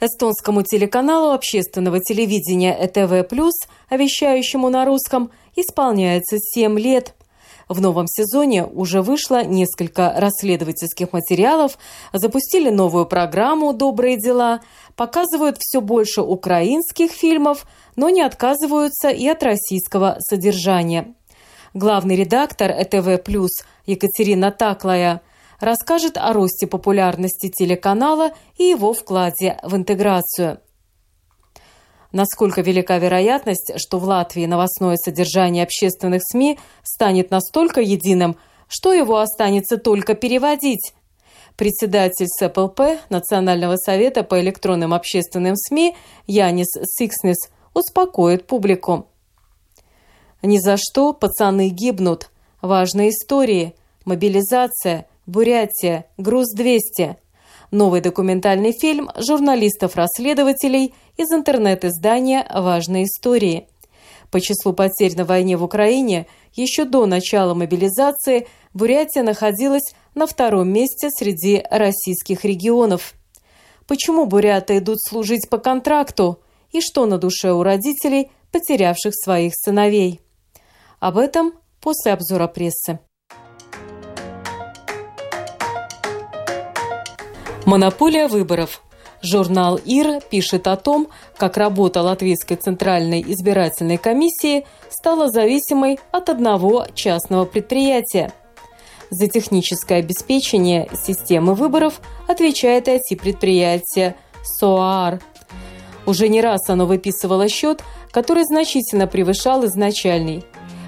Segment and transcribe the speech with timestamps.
[0.00, 3.26] Эстонскому телеканалу общественного телевидения ЭТВ+,
[3.90, 7.14] вещающему на русском, исполняется 7 лет.
[7.68, 11.78] В новом сезоне уже вышло несколько расследовательских материалов,
[12.12, 14.60] запустили новую программу «Добрые дела»,
[14.94, 17.66] показывают все больше украинских фильмов,
[17.96, 21.14] но не отказываются и от российского содержания.
[21.74, 23.20] Главный редактор ЭТВ+,
[23.84, 25.20] Екатерина Таклая,
[25.60, 30.60] расскажет о росте популярности телеканала и его вкладе в интеграцию.
[32.12, 38.36] Насколько велика вероятность, что в Латвии новостное содержание общественных СМИ станет настолько единым,
[38.68, 40.94] что его останется только переводить?
[41.56, 49.08] Председатель СПЛП Национального совета по электронным общественным СМИ Янис Сикснес успокоит публику.
[50.42, 52.30] Ни за что пацаны гибнут.
[52.60, 53.74] Важные истории.
[54.04, 56.06] Мобилизация– Бурятия.
[56.18, 57.16] Груз-200.
[57.72, 63.68] Новый документальный фильм журналистов-расследователей из интернет-издания «Важные истории».
[64.30, 70.68] По числу потерь на войне в Украине еще до начала мобилизации Бурятия находилась на втором
[70.68, 73.14] месте среди российских регионов.
[73.88, 76.40] Почему буряты идут служить по контракту?
[76.70, 80.20] И что на душе у родителей, потерявших своих сыновей?
[81.00, 83.00] Об этом после обзора прессы.
[87.66, 88.80] Монополия выборов.
[89.22, 96.86] Журнал «Ир» пишет о том, как работа Латвийской Центральной избирательной комиссии стала зависимой от одного
[96.94, 98.32] частного предприятия.
[99.10, 105.20] За техническое обеспечение системы выборов отвечает IT-предприятие «СОАР».
[106.06, 107.82] Уже не раз оно выписывало счет,
[108.12, 110.44] который значительно превышал изначальный.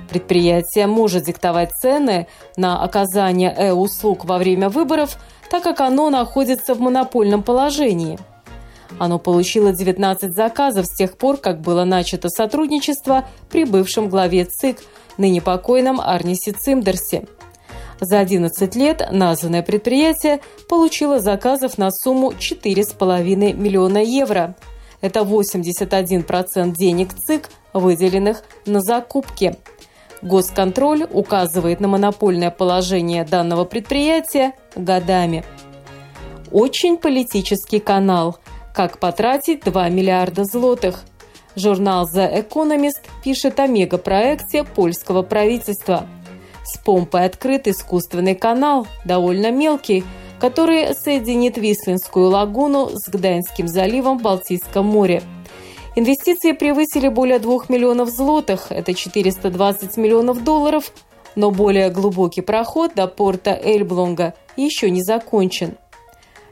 [0.08, 2.26] Предприятие может диктовать цены
[2.56, 8.18] на оказание э-услуг во время выборов– так как оно находится в монопольном положении.
[8.98, 14.78] Оно получило 19 заказов с тех пор, как было начато сотрудничество при бывшем главе ЦИК,
[15.18, 17.26] ныне покойном Арнисе Цимдерсе.
[18.00, 24.54] За 11 лет названное предприятие получило заказов на сумму 4,5 миллиона евро.
[25.00, 29.56] Это 81% денег ЦИК, выделенных на закупки.
[30.22, 35.44] Госконтроль указывает на монопольное положение данного предприятия годами.
[36.50, 38.38] Очень политический канал.
[38.74, 41.02] Как потратить 2 миллиарда злотых.
[41.56, 46.06] Журнал The Economist пишет о мегапроекте польского правительства.
[46.64, 50.04] С помпой открыт искусственный канал, довольно мелкий,
[50.38, 55.22] который соединит Вислинскую лагуну с Гданьским заливом в Балтийском море–
[55.98, 60.92] Инвестиции превысили более 2 миллионов злотых, это 420 миллионов долларов,
[61.34, 65.74] но более глубокий проход до порта Эльблонга еще не закончен.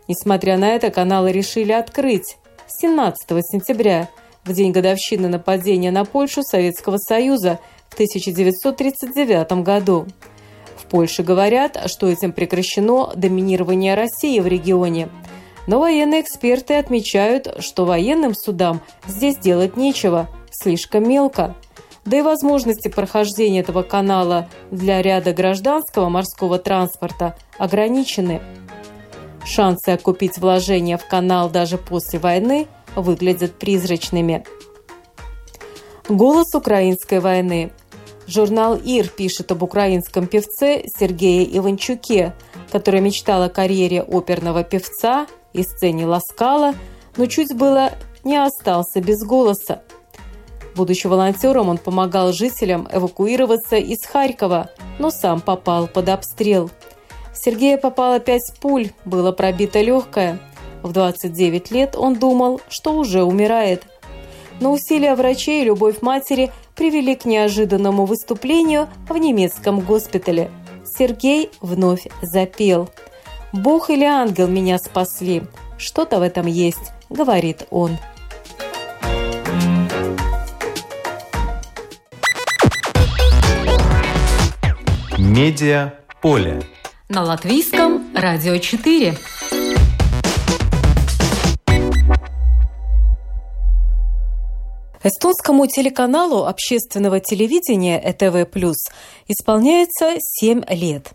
[0.08, 4.08] Несмотря на это, каналы решили открыть 17 сентября,
[4.44, 10.06] в день годовщины нападения на Польшу Советского Союза в 1939 году.
[10.76, 15.08] В Польше говорят, что этим прекращено доминирование России в регионе–
[15.66, 21.54] но военные эксперты отмечают, что военным судам здесь делать нечего, слишком мелко.
[22.04, 28.40] Да и возможности прохождения этого канала для ряда гражданского морского транспорта ограничены.
[29.44, 34.44] Шансы окупить вложения в канал даже после войны выглядят призрачными.
[36.08, 37.72] Голос украинской войны.
[38.28, 42.34] Журнал «Ир» пишет об украинском певце Сергее Иванчуке,
[42.72, 46.74] который мечтал о карьере оперного певца и сцене ласкала,
[47.16, 47.92] но чуть было
[48.24, 49.82] не остался без голоса.
[50.74, 56.70] Будучи волонтером, он помогал жителям эвакуироваться из Харькова, но сам попал под обстрел.
[57.34, 60.38] Сергея попало пять пуль, было пробито легкое.
[60.82, 63.84] В 29 лет он думал, что уже умирает.
[64.60, 70.50] Но усилия врачей и любовь матери привели к неожиданному выступлению в немецком госпитале.
[70.84, 72.90] Сергей вновь запел–
[73.56, 75.44] «Бог или ангел меня спасли?
[75.78, 77.96] Что-то в этом есть»,— говорит он.
[85.16, 86.62] Медиа поле.
[87.08, 89.16] На латвийском радио 4.
[95.02, 98.50] Эстонскому телеканалу общественного телевидения ЭТВ+,
[99.28, 101.14] исполняется 7 лет.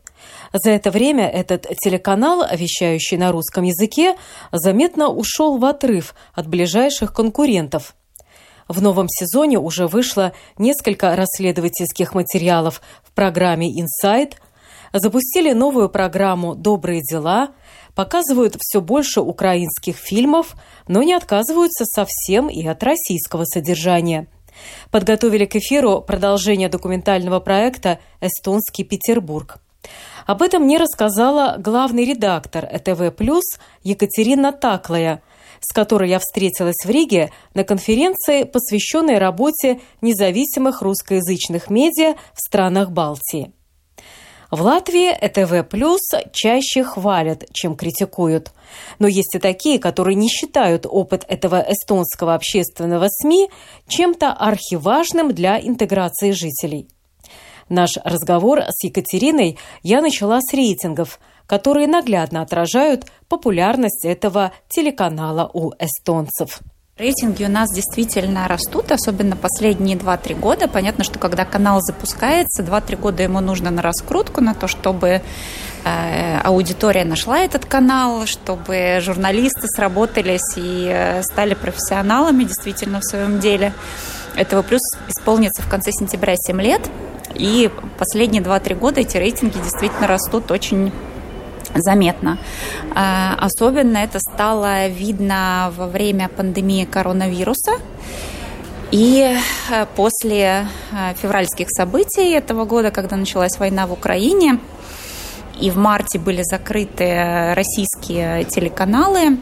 [0.53, 4.15] За это время этот телеканал, вещающий на русском языке,
[4.51, 7.95] заметно ушел в отрыв от ближайших конкурентов.
[8.67, 14.37] В новом сезоне уже вышло несколько расследовательских материалов в программе «Инсайд»,
[14.93, 17.51] запустили новую программу «Добрые дела»,
[17.95, 20.55] показывают все больше украинских фильмов,
[20.87, 24.27] но не отказываются совсем и от российского содержания.
[24.89, 29.59] Подготовили к эфиру продолжение документального проекта «Эстонский Петербург».
[30.25, 33.13] Об этом мне рассказала главный редактор ЭТВ+,
[33.83, 35.21] Екатерина Таклая,
[35.59, 42.91] с которой я встретилась в Риге на конференции, посвященной работе независимых русскоязычных медиа в странах
[42.91, 43.51] Балтии.
[44.49, 46.01] В Латвии ЭТВ Плюс
[46.33, 48.51] чаще хвалят, чем критикуют.
[48.99, 53.49] Но есть и такие, которые не считают опыт этого эстонского общественного СМИ
[53.87, 56.89] чем-то архиважным для интеграции жителей.
[57.71, 65.71] Наш разговор с Екатериной я начала с рейтингов, которые наглядно отражают популярность этого телеканала у
[65.79, 66.59] эстонцев.
[66.97, 70.67] Рейтинги у нас действительно растут, особенно последние 2-3 года.
[70.67, 75.21] Понятно, что когда канал запускается, 2-3 года ему нужно на раскрутку, на то, чтобы
[75.85, 83.39] э, аудитория нашла этот канал, чтобы журналисты сработались и э, стали профессионалами действительно в своем
[83.39, 83.73] деле.
[84.35, 86.81] Этого плюс исполнится в конце сентября 7 лет.
[87.35, 90.91] И последние 2-3 года эти рейтинги действительно растут очень
[91.75, 92.37] заметно.
[92.95, 97.73] А, особенно это стало видно во время пандемии коронавируса.
[98.91, 99.37] И
[99.69, 104.59] э, после э, февральских событий этого года, когда началась война в Украине,
[105.61, 109.37] и в марте были закрыты российские телеканалы,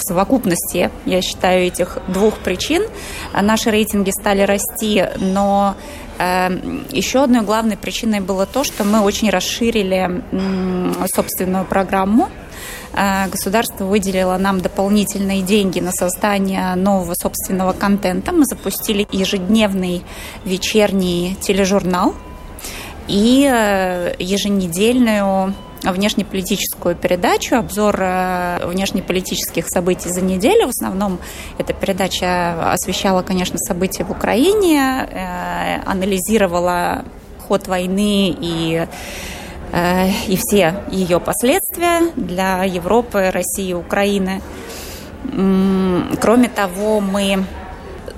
[0.00, 2.82] в совокупности, я считаю, этих двух причин
[3.32, 5.76] наши рейтинги стали расти, но
[6.20, 10.22] Эм, Еще одной главной причиной было то, что мы очень расширили
[11.14, 12.28] собственную программу.
[12.92, 18.32] Э, государство выделило нам дополнительные деньги на создание нового собственного контента.
[18.32, 20.02] Мы запустили ежедневный
[20.44, 22.14] вечерний тележурнал
[23.08, 30.66] и э, еженедельную внешнеполитическую передачу, обзор э, внешнеполитических событий за неделю.
[30.66, 31.18] В основном
[31.58, 37.04] эта передача освещала, конечно, события в Украине, э, анализировала
[37.48, 38.86] ход войны и
[39.72, 44.42] э, и все ее последствия для Европы, России, Украины.
[46.20, 47.44] Кроме того, мы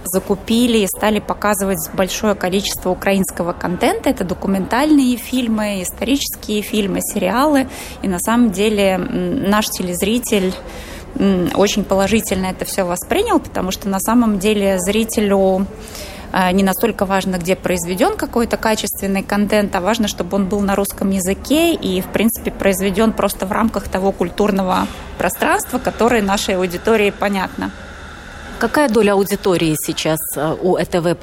[0.04, 4.10] закупили и стали показывать большое количество украинского контента.
[4.10, 7.69] Это документальные фильмы, исторические фильмы, сериалы.
[8.02, 10.52] И на самом деле наш телезритель
[11.54, 15.66] очень положительно это все воспринял, потому что на самом деле зрителю
[16.32, 20.75] а, не настолько важно, где произведен какой-то качественный контент, а важно, чтобы он был на
[20.75, 24.87] русском языке и, в принципе, произведен просто в рамках того культурного
[25.19, 27.70] пространства, которое нашей аудитории понятно.
[28.58, 31.16] Какая доля аудитории сейчас э, у ЭТВ+.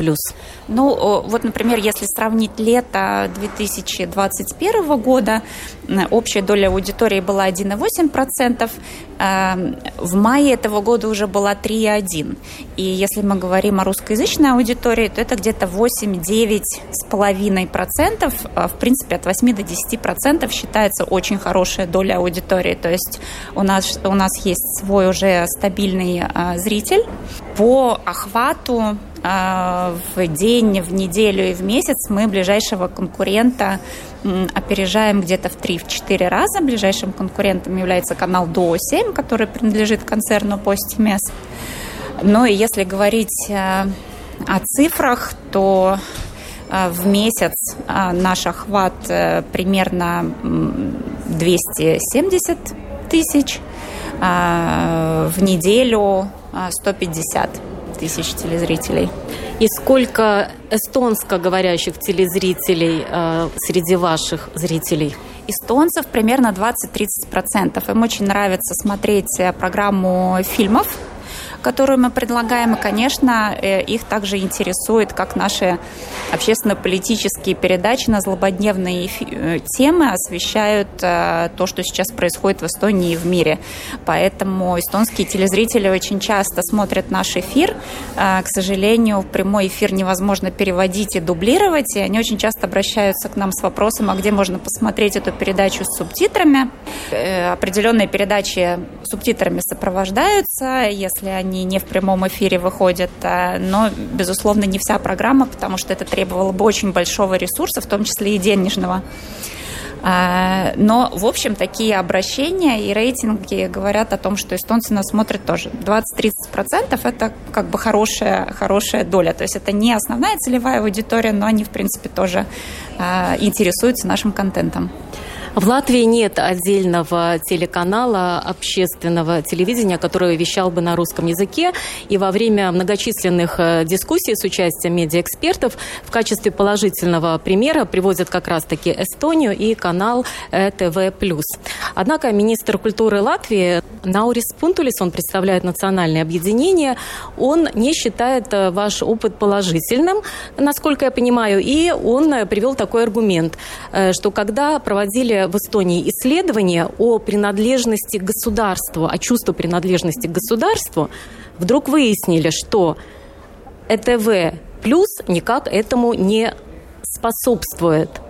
[0.68, 5.42] Ну, вот, например, если сравнить лето 2021 года,
[6.12, 8.70] общая доля аудитории была 1,8%,
[9.20, 12.38] эм, в мае этого года уже была 3,1%.
[12.78, 18.34] И если мы говорим о русскоязычной аудитории, то это где-то 8-9,5%.
[18.56, 22.76] А, в принципе, от 8 до 10% считается очень хорошая доля аудитории.
[22.76, 23.20] То есть
[23.56, 27.04] у нас, у нас есть свой уже стабильный а, зритель,
[27.56, 33.80] по охвату а, в день, в неделю и в месяц мы ближайшего конкурента
[34.54, 36.62] опережаем где-то в 3-4 раза.
[36.62, 41.22] Ближайшим конкурентом является канал ДО-7, который принадлежит концерну Постимес.
[42.22, 43.88] Но и если говорить а,
[44.48, 45.98] о цифрах, то
[46.70, 47.56] а, в месяц
[47.88, 50.32] наш охват э, примерно
[51.26, 52.58] 270
[53.10, 53.60] тысяч,
[54.20, 56.30] в неделю
[56.70, 57.50] 150
[58.00, 59.10] тысяч телезрителей.
[59.60, 65.16] И сколько эстонско говорящих телезрителей э, среди ваших зрителей?
[65.48, 67.92] Эстонцев примерно 20-30%.
[67.92, 70.88] Им очень нравится смотреть э, программу фильмов
[71.62, 72.76] которую мы предлагаем.
[72.76, 75.78] И, конечно, э, их также интересует, как наши
[76.32, 83.16] общественно-политические передачи на злободневные э, темы освещают э, то, что сейчас происходит в Эстонии и
[83.16, 83.60] в мире.
[84.06, 87.76] Поэтому эстонские телезрители очень часто смотрят наш эфир.
[88.16, 93.52] К сожалению, прямой эфир невозможно переводить и дублировать, и они очень часто обращаются к нам
[93.52, 96.70] с вопросом, а где можно посмотреть эту передачу с субтитрами.
[97.52, 104.78] Определенные передачи субтитрами сопровождаются, если они они не в прямом эфире выходят, но, безусловно, не
[104.78, 109.02] вся программа, потому что это требовало бы очень большого ресурса, в том числе и денежного.
[110.02, 115.44] А, но, в общем, такие обращения и рейтинги говорят о том, что эстонцы нас смотрят
[115.46, 115.70] тоже.
[115.70, 119.34] 20-30% это как бы хорошая, хорошая доля.
[119.34, 122.46] То есть это не основная целевая аудитория, но они, в принципе, тоже
[122.98, 124.90] а, интересуются нашим контентом.
[125.56, 131.74] В Латвии нет отдельного телеканала общественного телевидения, который вещал бы на русском языке.
[132.08, 138.48] И во время многочисленных э, дискуссий с участием медиаэкспертов в качестве положительного примера приводят как
[138.48, 141.12] раз-таки Эстонию и канал э, ТВ+.
[141.96, 146.96] Однако министр культуры Латвии Наурис Пунтулис, он представляет национальное объединение,
[147.38, 150.20] он не считает э, ваш опыт положительным,
[150.58, 153.58] насколько я понимаю, и он привел такой аргумент,
[154.12, 161.10] что когда проводили в Эстонии исследования о принадлежности к государству, о чувстве принадлежности к государству,
[161.58, 162.98] вдруг выяснили, что
[163.88, 166.54] ЭТВ плюс никак этому не
[167.04, 168.22] способствует.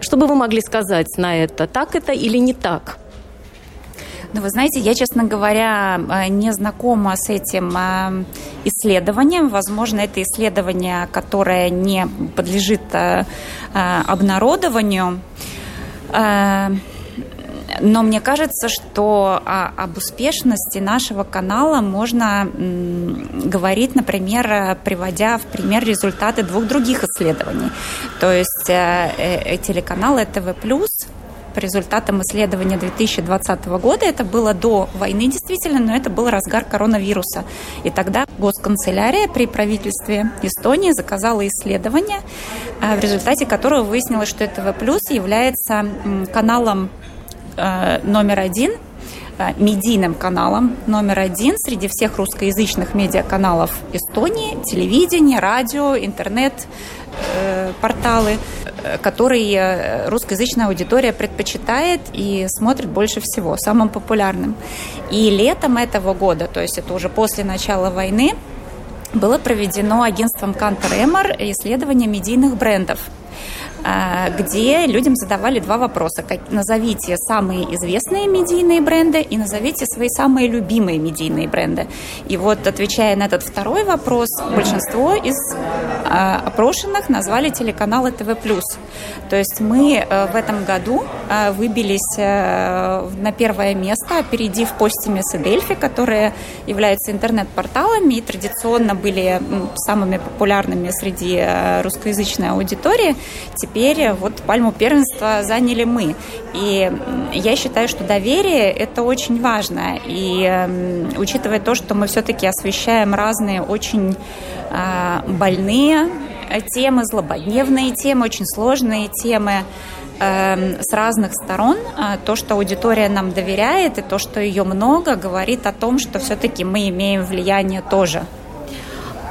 [0.00, 1.66] Что бы вы могли сказать на это?
[1.66, 2.98] Так это или не так?
[4.34, 8.24] Ну, вы знаете, я, честно говоря, э, не знакома с этим э,
[8.64, 9.48] исследованием.
[9.48, 13.24] Возможно, это исследование, которое не подлежит э,
[13.72, 15.20] обнародованию.
[16.14, 16.70] Э,
[17.80, 22.48] но мне кажется, что об успешности нашего канала можно
[23.44, 27.70] говорить, например, приводя в пример результаты двух других исследований.
[28.20, 30.54] То есть э, э, телеканал ТВ+,
[31.54, 34.04] по результатам исследования 2020 года.
[34.04, 37.44] Это было до войны действительно, но это был разгар коронавируса.
[37.84, 42.18] И тогда госканцелярия при правительстве Эстонии заказала исследование,
[42.80, 44.64] э, в результате которого выяснилось, что ТВ
[45.10, 45.86] является
[46.32, 46.90] каналом
[47.56, 48.72] э, номер один
[49.38, 56.52] э, медийным каналом номер один среди всех русскоязычных медиаканалов Эстонии, телевидение, радио, интернет,
[57.80, 58.38] порталы.
[58.84, 64.56] Э, который э, русскоязычная аудитория предпочитает и смотрит больше всего, самым популярным.
[65.10, 68.34] И летом этого года, то есть это уже после начала войны,
[69.14, 72.98] было проведено агентством Кантер Эмор исследование медийных брендов–
[74.38, 76.24] где людям задавали два вопроса.
[76.50, 81.86] Назовите самые известные медийные бренды и назовите свои самые любимые медийные бренды.
[82.28, 85.36] И вот, отвечая на этот второй вопрос, большинство из
[86.06, 88.36] а, опрошенных назвали телеканалы ТВ+.
[89.28, 95.34] То есть мы а, в этом году а, выбились а, на первое место, опередив Постимес
[95.34, 96.32] и Дельфи, которые
[96.66, 99.40] являются интернет-порталами и традиционно были
[99.76, 103.14] самыми популярными среди а, русскоязычной аудитории.
[103.56, 106.14] Теперь теперь вот пальму первенства заняли мы.
[106.54, 106.90] И
[107.32, 109.98] я считаю, что доверие– это очень важно.
[110.06, 114.16] И э, учитывая то, что мы все-таки освещаем разные очень
[114.70, 116.08] э, больные
[116.72, 119.64] темы, злободневные темы, очень сложные темы,
[120.20, 121.76] эм, с разных сторон.
[121.96, 126.18] А то, что аудитория нам доверяет, и то, что ее много, говорит о том, что
[126.18, 128.24] все-таки мы имеем влияние тоже.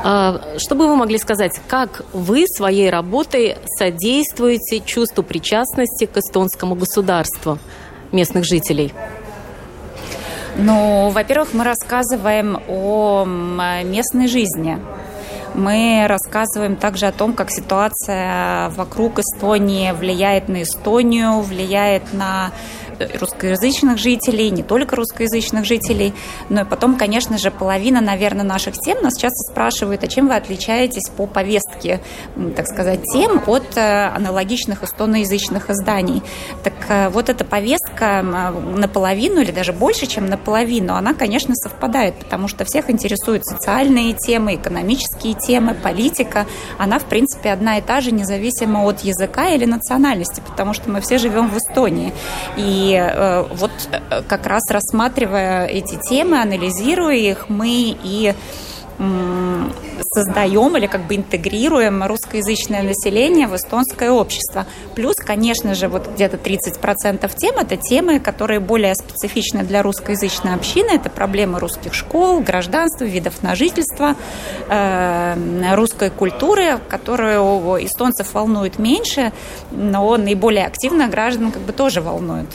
[0.05, 6.75] А, что бы вы могли сказать, как вы своей работой содействуете чувству причастности к эстонскому
[6.75, 7.57] государству
[8.11, 8.93] местных жителей?
[10.57, 14.77] Ну, во-первых, мы рассказываем о местной жизни.
[15.55, 22.51] Мы рассказываем также о том, как ситуация вокруг Эстонии влияет на Эстонию, влияет на
[23.19, 26.13] русскоязычных жителей, не только русскоязычных жителей,
[26.49, 30.35] но и потом, конечно же, половина, наверное, наших тем нас часто спрашивают, а чем вы
[30.35, 32.01] отличаетесь по повестке,
[32.55, 36.21] так сказать, тем от э, аналогичных эстоноязычных изданий.
[36.63, 42.47] Так э, вот эта повестка наполовину или даже больше, чем наполовину, она, конечно, совпадает, потому
[42.47, 46.45] что всех интересуют социальные темы, экономические темы, политика.
[46.77, 51.01] Она, в принципе, одна и та же, независимо от языка или национальности, потому что мы
[51.01, 52.13] все живем в Эстонии.
[52.57, 58.33] И э, вот э, как раз рассматривая эти темы, анализируя их, мы и
[60.13, 64.65] создаем или как бы интегрируем русскоязычное население в эстонское общество.
[64.95, 70.91] Плюс, конечно же, вот где-то 30% тем– это темы, которые более специфичны для русскоязычной общины.
[70.91, 74.15] Это проблемы русских школ, гражданства, видов на жительство,
[74.69, 79.31] э, русской культуры, которую эстонцев волнует меньше,
[79.71, 82.47] но наиболее активно граждан как бы тоже волнует.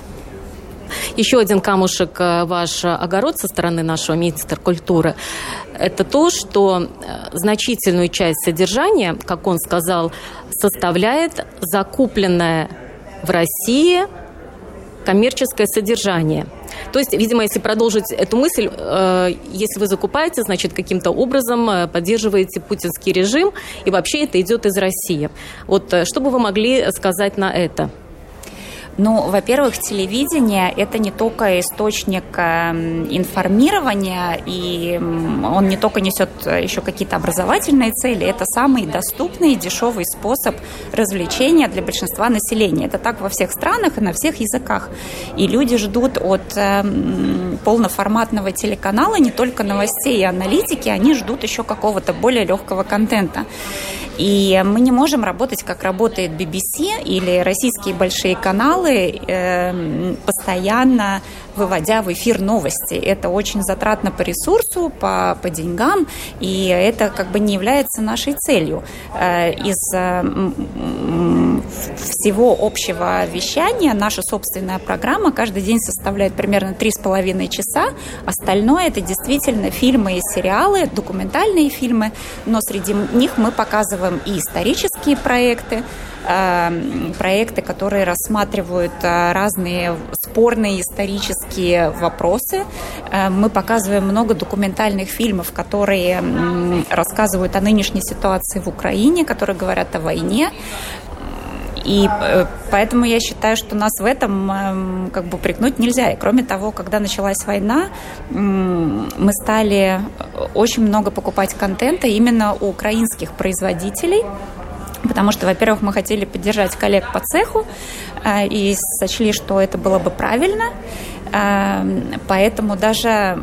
[1.16, 5.14] Еще один камушек э, ваш огород со стороны нашего министра культуры–
[5.78, 6.86] это то, что э,
[7.32, 10.12] значительную часть содержания, как он сказал,
[10.50, 12.68] составляет закупленное
[13.22, 14.04] в России
[15.04, 16.46] коммерческое содержание–
[16.92, 22.60] То есть, видимо, если продолжить эту мысль, э, если вы закупаете, значит, каким-то образом поддерживаете
[22.60, 23.52] путинский режим,
[23.84, 25.30] и вообще это идет из России.
[25.66, 27.90] Вот что бы вы могли сказать на это?
[29.00, 36.64] Ну, во-первых, телевидение– это не только источник эм, информирования, и он не только несет э,
[36.64, 40.56] еще какие-то образовательные цели, это самый доступный и дешевый способ
[40.92, 42.86] развлечения для большинства населения.
[42.86, 44.90] Это так во всех странах и на всех языках.
[45.36, 51.62] И люди ждут от эм, полноформатного телеканала не только новостей и аналитики, они ждут еще
[51.62, 53.44] какого-то более легкого контента.
[54.18, 61.22] И мы не можем работать, как работает BBC или российские большие каналы, э, постоянно
[61.58, 62.94] выводя в эфир новости.
[62.94, 66.06] Это очень затратно по ресурсу, по, по деньгам,
[66.40, 68.82] и это как бы не является нашей целью.
[69.14, 70.22] Э, из э,
[71.96, 77.88] всего общего вещания наша собственная программа каждый день составляет примерно 3,5 часа.
[78.24, 82.12] Остальное это действительно фильмы и сериалы, документальные фильмы,
[82.46, 85.82] но среди них мы показываем и исторические проекты,
[87.18, 92.64] проекты, которые рассматривают э, разные спорные исторические вопросы.
[93.10, 96.22] Э, мы показываем много документальных фильмов, которые
[96.90, 100.50] рассказывают о нынешней ситуации в Украине, которые говорят о войне.
[101.84, 106.10] И э, поэтому я считаю, что нас в этом эм, как бы прикнуть нельзя.
[106.10, 107.88] И кроме того, когда началась война,
[108.30, 110.00] мы стали
[110.54, 114.22] очень много покупать контента именно у украинских производителей
[115.02, 117.66] потому что, во-первых, мы хотели поддержать коллег по цеху
[118.24, 120.70] э, и сочли, что это было бы правильно.
[121.32, 121.82] Э,
[122.26, 123.42] поэтому даже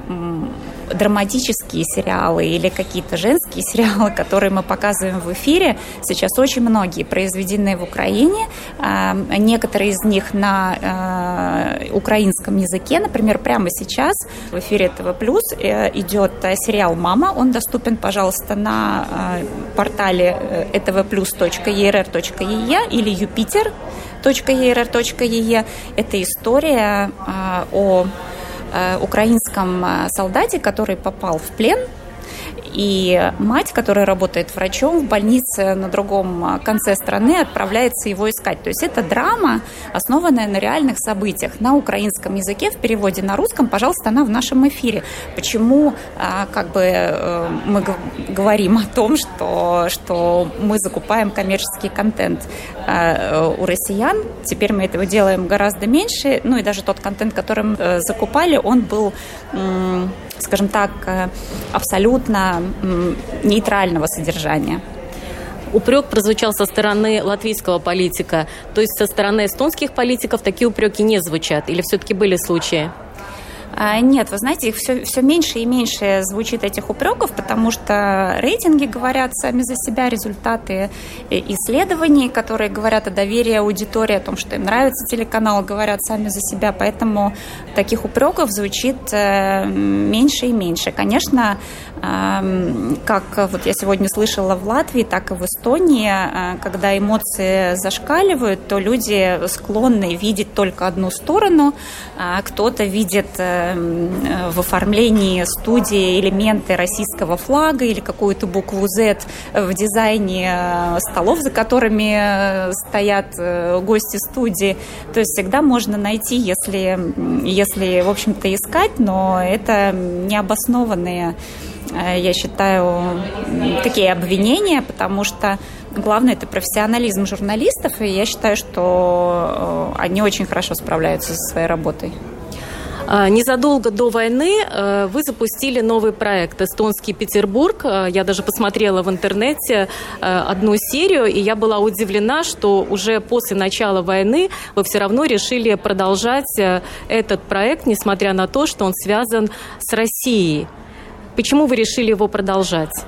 [0.94, 7.76] драматические сериалы или какие-то женские сериалы, которые мы показываем в эфире, сейчас очень многие произведены
[7.78, 8.48] в Украине.
[8.80, 13.00] А, некоторые из них на а, украинском языке.
[13.00, 14.16] Например, прямо сейчас
[14.52, 17.34] в эфире ТВ Плюс э, идет сериал «Мама».
[17.36, 19.40] Он доступен, пожалуйста, на а,
[19.76, 25.66] портале tvplus.err.ee или Юпитер.err.ee.
[25.96, 27.12] Это история
[27.72, 28.06] о Э,
[29.02, 31.80] украинском э, солдате, который попал в плен
[32.74, 38.62] и мать, которая работает врачом в больнице на другом а, конце страны, отправляется его искать.
[38.64, 39.62] То есть это драма,
[39.94, 44.68] основанная на реальных событиях на украинском языке, в переводе на русском, пожалуйста, она в нашем
[44.68, 45.04] эфире.
[45.36, 47.84] Почему а, как бы э, мы
[48.30, 52.48] говорим о том, что, что мы закупаем коммерческий контент
[52.88, 57.64] а, у россиян, теперь мы этого делаем гораздо меньше, ну и даже тот контент, который
[57.64, 59.14] мы э, закупали, он был
[60.40, 61.30] скажем так, э,
[61.72, 62.62] абсолютно
[63.44, 64.82] нейтрального содержания.
[65.74, 68.48] Упрек прозвучал со стороны латвийского политика.
[68.74, 71.70] То есть со стороны эстонских политиков такие упреки не звучат?
[71.70, 72.92] Или все-таки были случаи?
[73.78, 78.38] А, нет, вы знаете, их все, все меньше и меньше звучит этих упреков, потому что
[78.40, 80.90] рейтинги говорят сами за себя, результаты
[81.30, 86.40] исследований, которые говорят о доверии аудитории, о том, что им нравится телеканал, говорят сами за
[86.40, 87.34] себя, поэтому
[87.76, 90.92] таких упреков звучит э, меньше и меньше.
[90.92, 91.58] Конечно,
[92.02, 98.68] как вот я сегодня слышала в Латвии, так и в Эстонии, э, когда эмоции зашкаливают,
[98.68, 101.74] то люди склонны видеть только одну сторону,
[102.18, 109.20] а кто-то видит э, в оформлении студии элементы российского флага или какую-то букву Z
[109.54, 113.36] в дизайне э, столов, за которыми стоят
[113.84, 114.78] гости студии.
[115.14, 117.00] То есть всегда можно найти, если,
[117.46, 121.36] если в общем-то, искать, но это необоснованные
[121.94, 123.22] Э, я считаю,
[123.84, 125.58] такие обвинения, потому что
[125.96, 131.68] главное это профессионализм журналистов, и я считаю, что э, они очень хорошо справляются со своей
[131.68, 132.12] работой.
[133.08, 137.84] А, незадолго до войны э, вы запустили новый проект «Эстонский Петербург».
[137.84, 139.88] Я даже посмотрела в интернете
[140.22, 145.76] одну серию, и я была удивлена, что уже после начала войны вы все равно решили
[145.76, 146.60] продолжать
[147.08, 150.68] этот проект, несмотря на то, что он связан с Россией.
[151.36, 153.06] Почему вы решили его продолжать?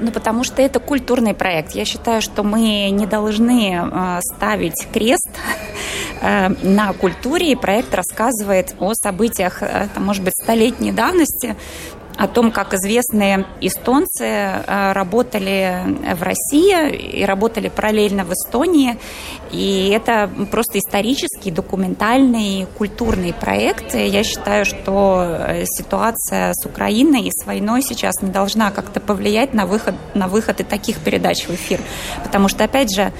[0.00, 1.72] Ну, потому что это культурный проект.
[1.72, 5.64] Я считаю, что мы не должны э, ставить крест э,
[6.20, 7.52] на культуре.
[7.52, 11.56] И проект рассказывает о событиях, э, может быть, столетней давности,
[12.16, 15.80] о том, как известные эстонцы э, работали
[16.14, 18.98] в России и работали параллельно в Эстонии.
[19.50, 23.94] И это просто исторический, документальный, культурный проект.
[23.94, 29.52] Я считаю, что э, ситуация с Украиной и с войной сейчас не должна как-то повлиять
[29.52, 31.80] на выход, на выход и таких передач в эфир.
[32.22, 33.12] Потому что, опять же,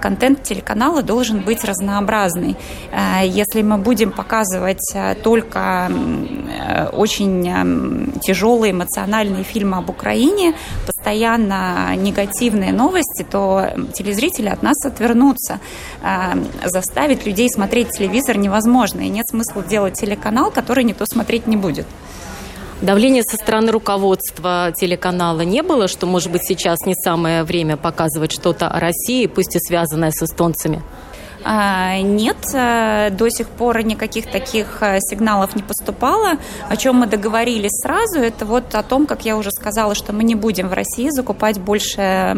[0.00, 2.56] контент телеканала должен быть разнообразный.
[2.92, 5.90] Э, если мы будем показывать только
[6.92, 10.52] очень тяжелые эмоциональные фильмы об Украине,
[10.86, 15.60] постоянно негативные новости, то телезрители от нас отвернутся.
[16.02, 21.56] А, заставить людей смотреть телевизор невозможно, и нет смысла делать телеканал, который никто смотреть не
[21.56, 21.86] будет.
[22.82, 28.30] Давления со стороны руководства телеканала не было, что, может быть, сейчас не самое время показывать
[28.30, 30.82] что-то о России, пусть и связанное с эстонцами?
[31.44, 36.32] А, нет, э, до сих пор никаких таких э, сигналов не поступало.
[36.68, 40.24] О чем мы договорились сразу, это вот о том, как я уже сказала, что мы
[40.24, 42.32] не будем в России закупать больше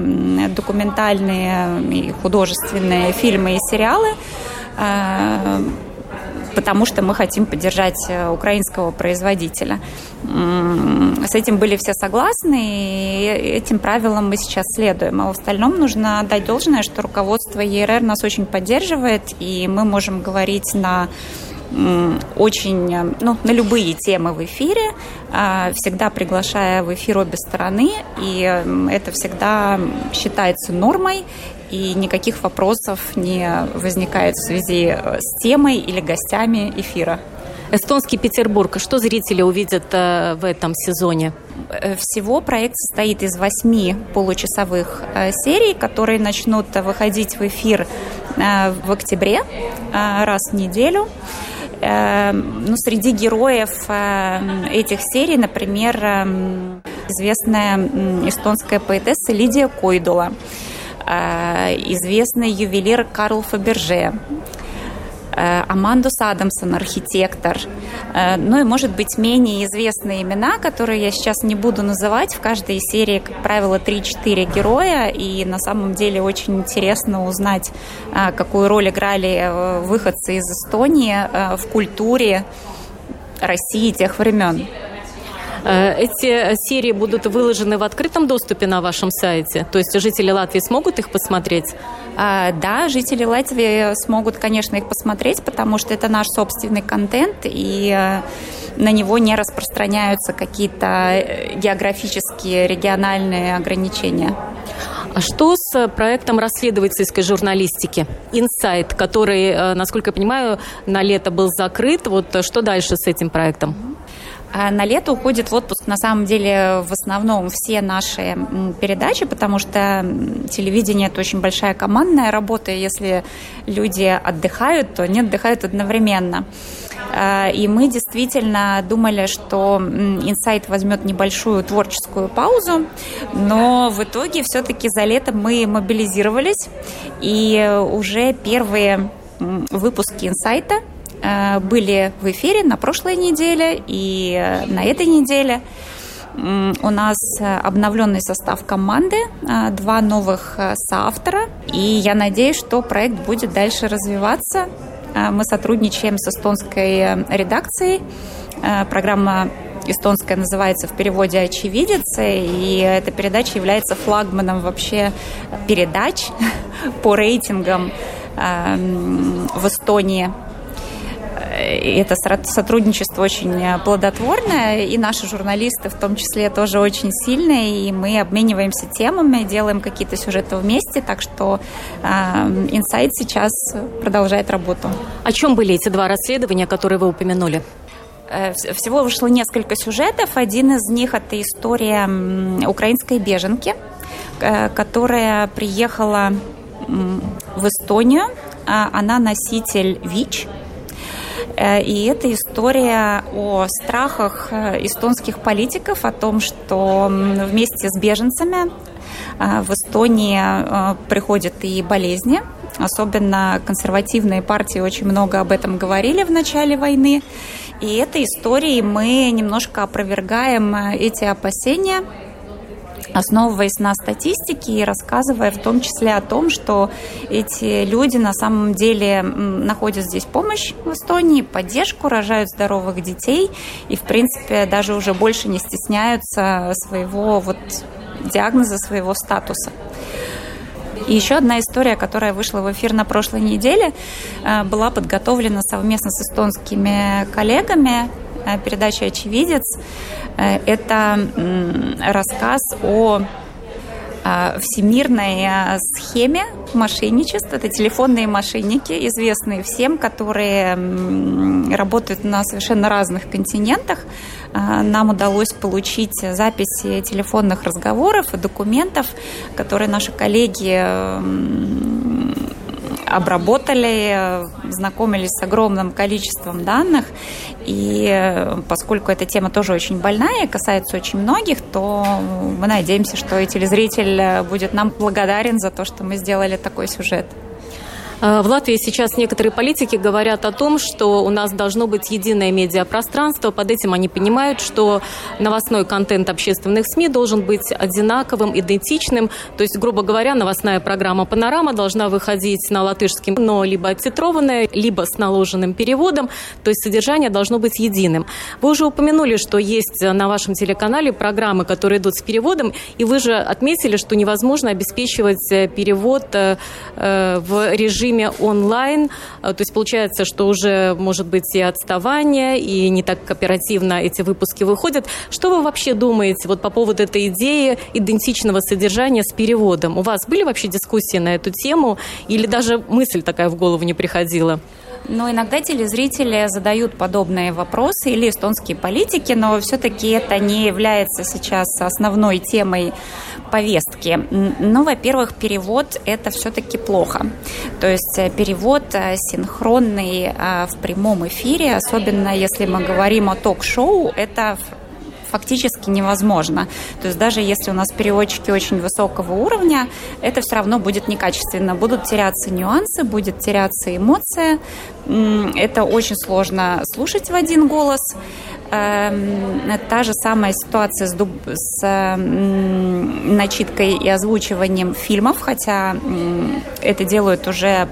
[0.54, 4.08] документальные и художественные фильмы и сериалы
[4.76, 5.60] а,
[6.54, 9.80] потому что мы хотим поддержать э, украинского производителя.
[10.24, 15.20] С этим были все согласны, и этим правилам мы сейчас следуем.
[15.20, 20.22] А в остальном нужно отдать должное, что руководство ЕРР нас очень поддерживает, и мы можем
[20.22, 21.08] говорить на
[22.36, 24.92] очень, э, ну, на любые темы в эфире,
[25.32, 28.40] а, всегда приглашая в эфир обе стороны, и
[28.90, 29.78] это всегда
[30.12, 31.24] считается нормой,
[31.70, 37.20] и никаких вопросов не возникает в связи э, с темой или гостями эфира.
[37.72, 38.78] Эстонский Петербург.
[38.80, 41.32] Что зрители увидят э, в этом сезоне?
[41.68, 45.02] Э, всего проект состоит из восьми получасовых
[45.44, 47.86] серий, которые начнут выходить в эфир
[48.36, 49.42] в октябре
[49.92, 51.08] раз в неделю.
[51.82, 53.70] Ну, среди героев
[54.70, 55.96] этих серий, например,
[57.08, 57.76] известная
[58.28, 60.69] эстонская поэтесса Лидия Койдула– Э,
[61.06, 64.12] известный ювелир Карл Фаберже,
[65.32, 67.58] э, Амандус Адамсон, архитектор.
[68.14, 72.34] Э, ну и, может быть, менее известные имена, которые я сейчас не буду называть.
[72.34, 75.08] В каждой серии, как правило, 3-4 героя.
[75.08, 77.70] И на самом деле очень интересно узнать,
[78.36, 82.44] какую роль играли выходцы из Эстонии в культуре
[83.40, 84.66] России тех времен.
[85.64, 89.66] Э, эти серии будут выложены в открытом доступе на вашем сайте?
[89.70, 91.74] То есть жители Латвии смогут их посмотреть?
[92.16, 97.90] А, да, жители Латвии смогут, конечно, их посмотреть, потому что это наш собственный контент, и
[97.96, 98.22] э,
[98.76, 104.34] на него не распространяются какие-то э, географические, региональные ограничения.
[105.12, 112.06] А что с проектом расследовательской журналистики «Инсайт», который, насколько я понимаю, на лето был закрыт?
[112.06, 113.89] Вот что дальше с этим проектом?
[114.52, 118.36] А на лето уходит в отпуск на самом деле в основном все наши
[118.80, 120.04] передачи, потому что
[120.50, 123.24] телевидение это очень большая командная работа, и если
[123.66, 126.44] люди отдыхают, то не отдыхают одновременно.
[127.12, 132.86] А, и мы действительно думали, что инсайт возьмет небольшую творческую паузу,
[133.32, 136.68] но в итоге все-таки за лето мы мобилизировались,
[137.20, 140.80] и уже первые выпуски инсайта
[141.22, 145.60] были в эфире на прошлой неделе и э, на этой неделе.
[146.32, 153.52] У нас обновленный состав команды, э, два новых соавтора, и я надеюсь, что проект будет
[153.52, 154.68] дальше развиваться.
[155.14, 158.00] Мы сотрудничаем с эстонской редакцией.
[158.90, 159.48] Программа
[159.88, 165.10] эстонская называется в переводе «Очевидец», и эта передача является флагманом вообще
[165.66, 166.28] передач
[167.02, 167.90] по рейтингам
[168.36, 170.30] в Эстонии
[171.60, 177.92] это сотрудничество очень э, плодотворное, и наши журналисты в том числе тоже очень сильные, и
[177.92, 181.60] мы обмениваемся темами, делаем какие-то сюжеты вместе, так что
[182.02, 183.52] Инсайт сейчас
[184.00, 184.88] продолжает работу.
[185.24, 187.62] О чем были эти два расследования, которые вы упомянули?
[188.30, 190.30] Э, всего вышло несколько сюжетов.
[190.36, 192.08] Один из них– это история
[192.66, 193.74] украинской беженки,
[194.40, 196.32] э, которая приехала
[196.88, 198.24] в Эстонию.
[198.66, 200.59] А, она носитель ВИЧ– Э,
[201.56, 208.70] и это история о страхах э, эстонских политиков, о том, что вместе с беженцами
[209.38, 210.40] э, в Эстонии
[211.08, 212.42] приходят и болезни.
[212.78, 217.22] Особенно консервативные партии очень много об этом говорили в начале войны.
[217.80, 222.04] И этой историей мы немножко опровергаем эти опасения
[223.14, 226.90] основываясь на статистике и рассказывая в том числе о том, что
[227.28, 233.50] эти люди на самом деле находят здесь помощь в Эстонии, поддержку, рожают здоровых детей
[233.88, 237.58] и, в принципе, даже уже больше не стесняются своего вот
[238.32, 239.70] диагноза, своего статуса.
[241.06, 243.92] И еще одна история, которая вышла в эфир на прошлой неделе,
[244.44, 248.08] э, была подготовлена совместно с эстонскими коллегами
[248.64, 249.62] передача «Очевидец».
[250.36, 251.18] Э, это
[252.00, 253.22] рассказ о
[254.60, 257.56] всемирной схеме мошенничества.
[257.56, 260.74] Это телефонные мошенники, известные всем, которые
[261.74, 264.00] работают на совершенно разных континентах.
[264.52, 269.06] Нам удалось получить записи телефонных разговоров и документов,
[269.56, 270.84] которые наши коллеги
[273.10, 277.06] обработали, знакомились с огромным количеством данных.
[277.66, 282.04] И э, поскольку эта тема тоже очень больная и касается очень многих, то
[282.58, 287.26] мы надеемся, что и телезритель будет нам благодарен за то, что мы сделали такой сюжет.
[288.20, 292.52] Э, в Латвии сейчас некоторые политики говорят о том, что у нас должно быть единое
[292.52, 293.50] медиапространство.
[293.50, 295.00] Под этим они понимают, что
[295.38, 299.30] новостной контент общественных СМИ должен быть одинаковым, идентичным.
[299.56, 305.02] То есть, грубо говоря, новостная программа «Панорама» должна выходить на латышском, но либо оттитрованная, либо
[305.06, 306.28] с наложенным переводом.
[306.62, 308.26] То есть содержание должно быть единым.
[308.60, 313.18] Вы уже упомянули, что есть на вашем телеканале программы, которые идут с переводом, и вы
[313.18, 316.56] же отметили, что невозможно обеспечивать э, перевод э,
[316.96, 319.10] в режиме режиме онлайн.
[319.42, 324.22] Э, то есть получается, что уже может быть и отставание, и не так оперативно эти
[324.22, 325.06] выпуски выходят.
[325.30, 329.98] Что вы вообще думаете вот по поводу этой идеи идентичного содержания с переводом?
[329.98, 333.94] У вас были вообще дискуссии на эту тему или даже мысль такая в голову не
[333.94, 334.60] приходила?
[335.10, 341.66] Но иногда телезрители задают подобные вопросы или эстонские политики, но все-таки это не является сейчас
[341.80, 342.92] основной темой
[343.50, 344.20] повестки.
[344.30, 347.26] Ну, во-первых, перевод– это все-таки плохо.
[347.80, 353.34] То есть э, перевод э, синхронный э, в прямом эфире, особенно если мы говорим о
[353.34, 354.56] ток-шоу, это
[355.30, 356.68] фактически невозможно.
[357.00, 359.88] То есть даже если у нас переводчики очень высокого уровня,
[360.22, 361.74] это все равно будет некачественно.
[361.74, 364.58] Будут теряться нюансы, будет теряться эмоция.
[365.06, 368.00] Это очень сложно слушать в один голос.
[368.70, 371.30] Эм, та же самая ситуация с, дуб...
[371.46, 375.96] с начиткой и озвучиванием фильмов, хотя
[376.80, 377.88] это делают уже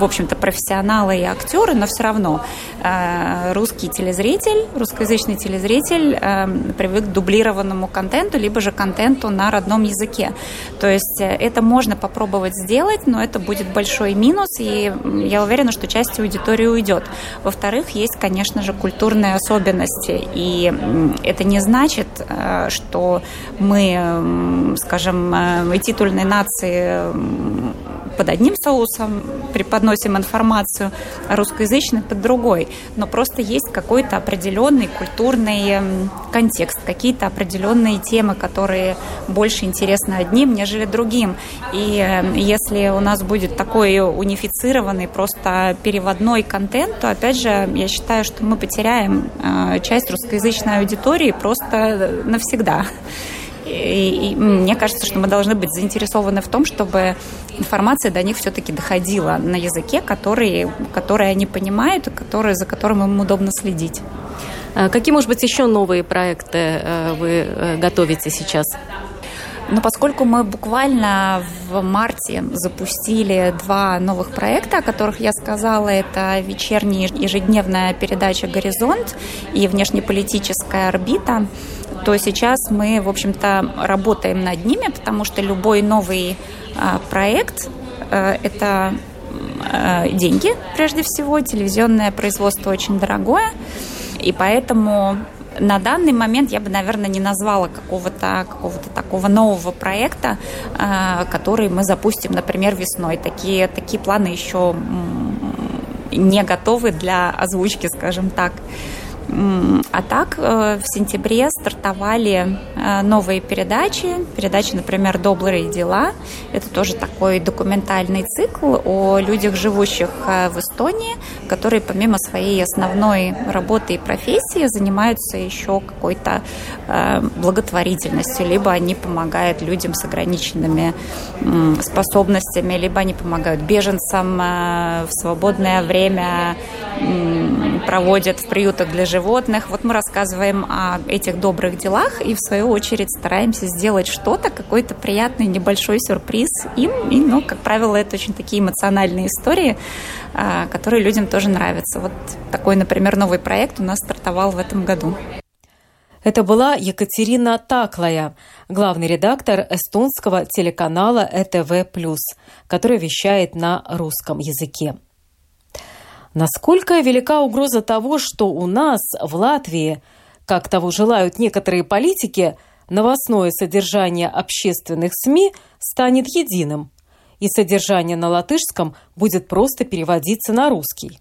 [0.00, 2.40] в общем-то, профессионалы и актеры, но все равно
[2.82, 9.82] э, русский телезритель, русскоязычный телезритель э, привык к дублированному контенту, либо же контенту на родном
[9.82, 10.32] языке.
[10.80, 14.92] То есть э, это можно попробовать сделать, но это будет большой минус, и
[15.24, 17.04] я уверена, что часть аудитории уйдет.
[17.44, 20.72] Во-вторых, есть, конечно же, культурные особенности, и
[21.22, 22.08] это не значит,
[22.68, 23.22] что
[23.58, 25.34] мы, скажем,
[25.82, 27.02] титульной нации
[28.16, 30.90] под одним соусом преподносим информацию,
[31.28, 32.68] а русскоязычный под другой.
[32.96, 38.96] Но просто есть какой-то определенный культурный эм, контекст, какие-то определенные темы, которые
[39.28, 41.36] больше интересны одним, нежели другим.
[41.72, 47.88] И эм, если у нас будет такой унифицированный, просто переводной контент, то, опять же, я
[47.88, 52.86] считаю, что мы потеряем э, часть русскоязычной аудитории просто навсегда.
[53.70, 57.16] И, и мне кажется, что мы должны быть заинтересованы в том, чтобы
[57.58, 63.20] информация до них все-таки доходила на языке, который, который они понимают, который, за которым им
[63.20, 64.00] удобно следить.
[64.74, 68.66] А какие, может быть, еще новые проекты э, вы э, готовите сейчас?
[69.70, 76.40] Но поскольку мы буквально в марте запустили два новых проекта, о которых я сказала, это
[76.40, 79.16] вечерняя ежедневная передача «Горизонт»
[79.54, 81.46] и внешнеполитическая орбита,
[82.04, 86.36] то сейчас мы, в общем-то, работаем над ними, потому что любой новый
[86.76, 87.68] а, проект
[88.10, 88.94] а,– это
[89.70, 91.40] а, деньги, прежде всего.
[91.40, 93.50] Телевизионное производство очень дорогое,
[94.18, 95.18] и поэтому
[95.58, 100.38] на данный момент я бы, наверное, не назвала какого-то какого такого нового проекта,
[101.30, 103.16] который мы запустим, например, весной.
[103.16, 104.74] Такие, такие планы еще
[106.12, 108.52] не готовы для озвучки, скажем так.
[109.32, 114.16] А так э, в сентябре стартовали э, новые передачи.
[114.36, 116.12] Передача, например, «Добрые дела».
[116.52, 121.14] Это тоже такой документальный цикл о людях, живущих э, в Эстонии,
[121.48, 126.42] которые помимо своей основной работы и профессии занимаются еще какой-то
[127.36, 128.46] благотворительностью.
[128.46, 130.92] Либо они помогают людям с ограниченными
[131.80, 136.56] способностями, либо они помогают беженцам в свободное время
[137.80, 139.70] проводят в приютах для животных.
[139.70, 144.94] Вот мы рассказываем о этих добрых делах и, в свою очередь, стараемся сделать что-то, какой-то
[144.94, 146.90] приятный небольшой сюрприз им.
[147.10, 149.76] И, ну, как правило, это очень такие эмоциональные истории,
[150.34, 152.00] а, которые людям тоже нравятся.
[152.00, 152.12] Вот
[152.50, 155.14] такой, например, новый проект у нас стартовал в этом году.
[156.22, 158.34] Это была Екатерина Таклая,
[158.68, 161.86] главный редактор эстонского телеканала ЭТВ+,
[162.66, 164.96] который вещает на русском языке.
[166.34, 170.00] Насколько велика угроза того, что у нас, в Латвии,
[170.46, 172.56] как того желают некоторые политики,
[172.88, 176.90] новостное содержание общественных СМИ станет единым,
[177.40, 181.18] и содержание на латышском будет просто переводиться на русский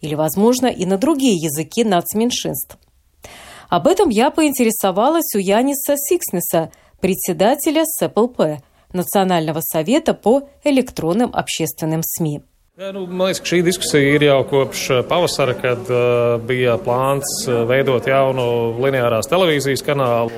[0.00, 2.76] или, возможно, и на другие языки нацменьшинств.
[3.68, 6.70] Об этом я поинтересовалась у Яниса Сикснеса,
[7.00, 12.42] председателя СПЛП, Национального совета по электронным общественным СМИ.
[12.80, 17.42] Jā, nu, man liekas, ka šī diskusija ir jau kopš pavasara, kad uh, bija plāns
[17.68, 18.46] veidot jaunu
[18.80, 20.32] lineārās televīzijas kanālu.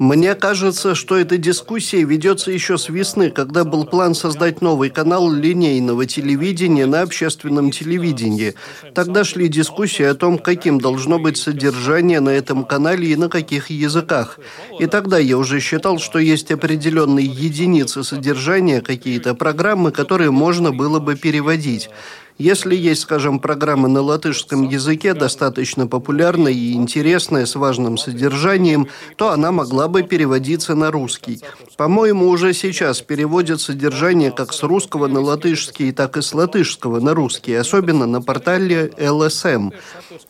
[0.00, 5.30] Мне кажется, что эта дискуссия ведется еще с весны, когда был план создать новый канал
[5.30, 8.54] линейного телевидения на общественном телевидении.
[8.94, 13.68] Тогда шли дискуссии о том, каким должно быть содержание на этом канале и на каких
[13.68, 14.38] языках.
[14.78, 20.98] И тогда я уже считал, что есть определенные единицы содержания, какие-то программы, которые можно было
[20.98, 21.90] бы переводить.
[22.40, 29.28] Если есть, скажем, программа на латышском языке, достаточно популярная и интересная, с важным содержанием, то
[29.28, 31.42] она могла бы переводиться на русский.
[31.76, 37.12] По-моему, уже сейчас переводят содержание как с русского на латышский, так и с латышского на
[37.12, 39.72] русский, особенно на портале ЛСМ.